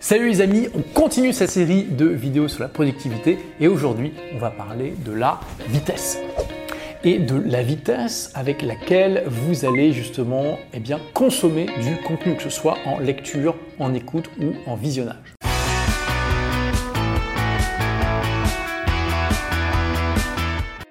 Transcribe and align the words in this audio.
Salut 0.00 0.28
les 0.28 0.40
amis, 0.40 0.68
on 0.76 0.82
continue 0.82 1.32
cette 1.32 1.50
série 1.50 1.82
de 1.82 2.06
vidéos 2.06 2.46
sur 2.46 2.62
la 2.62 2.68
productivité 2.68 3.36
et 3.58 3.66
aujourd'hui 3.66 4.12
on 4.32 4.38
va 4.38 4.48
parler 4.50 4.94
de 5.04 5.10
la 5.10 5.40
vitesse 5.68 6.20
et 7.02 7.18
de 7.18 7.34
la 7.36 7.64
vitesse 7.64 8.30
avec 8.34 8.62
laquelle 8.62 9.24
vous 9.26 9.64
allez 9.64 9.92
justement 9.92 10.56
eh 10.72 10.78
bien, 10.78 11.00
consommer 11.14 11.66
du 11.66 11.96
contenu, 12.06 12.36
que 12.36 12.44
ce 12.44 12.50
soit 12.50 12.78
en 12.86 13.00
lecture, 13.00 13.56
en 13.80 13.92
écoute 13.92 14.30
ou 14.40 14.52
en 14.70 14.76
visionnage. 14.76 15.37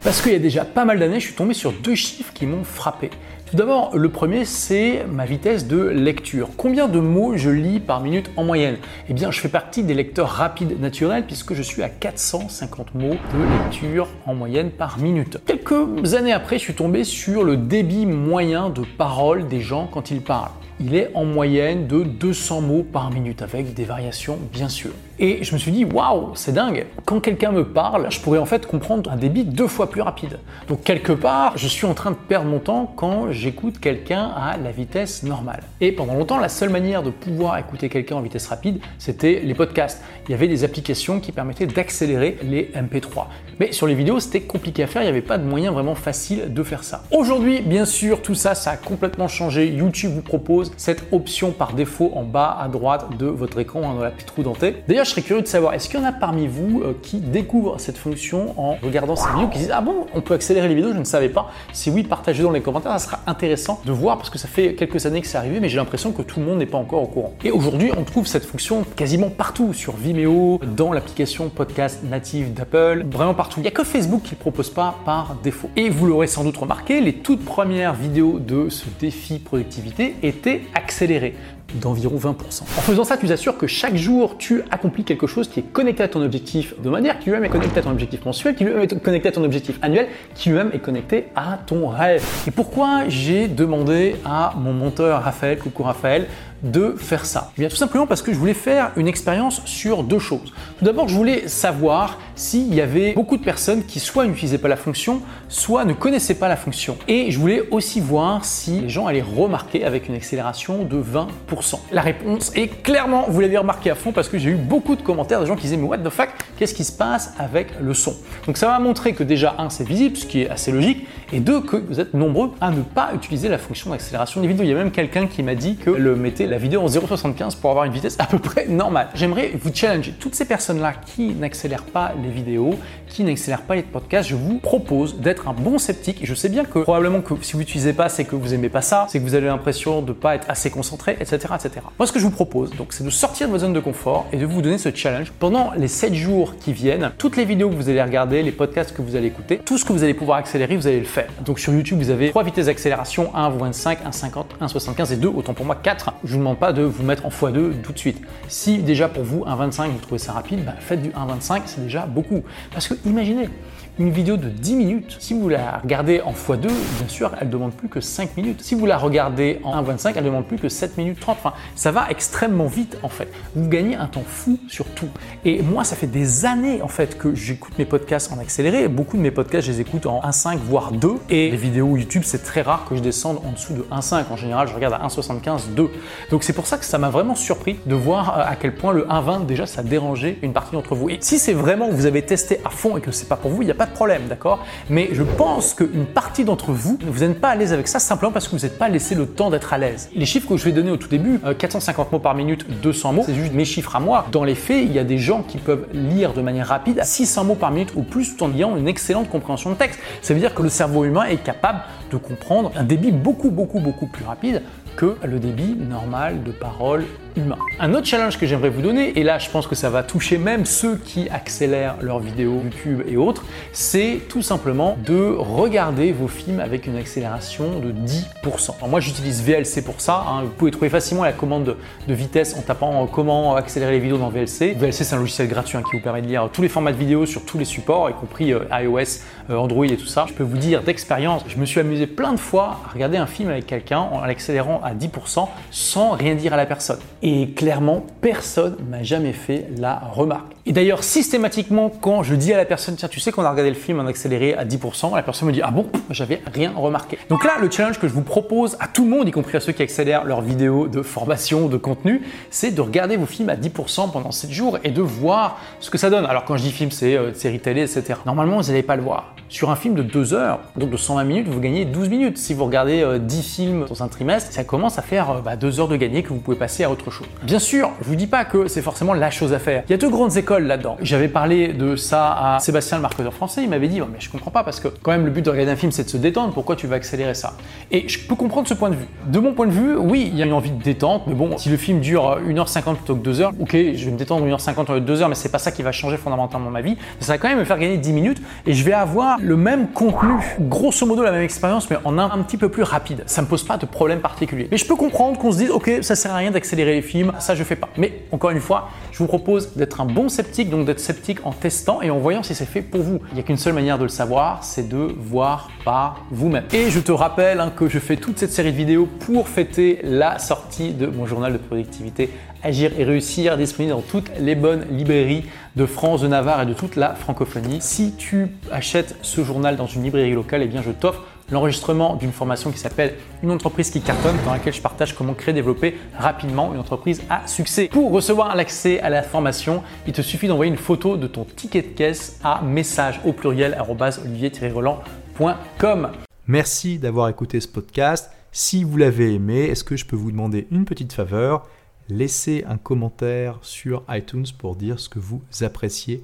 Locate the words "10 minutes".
164.49-165.17, 297.97-298.41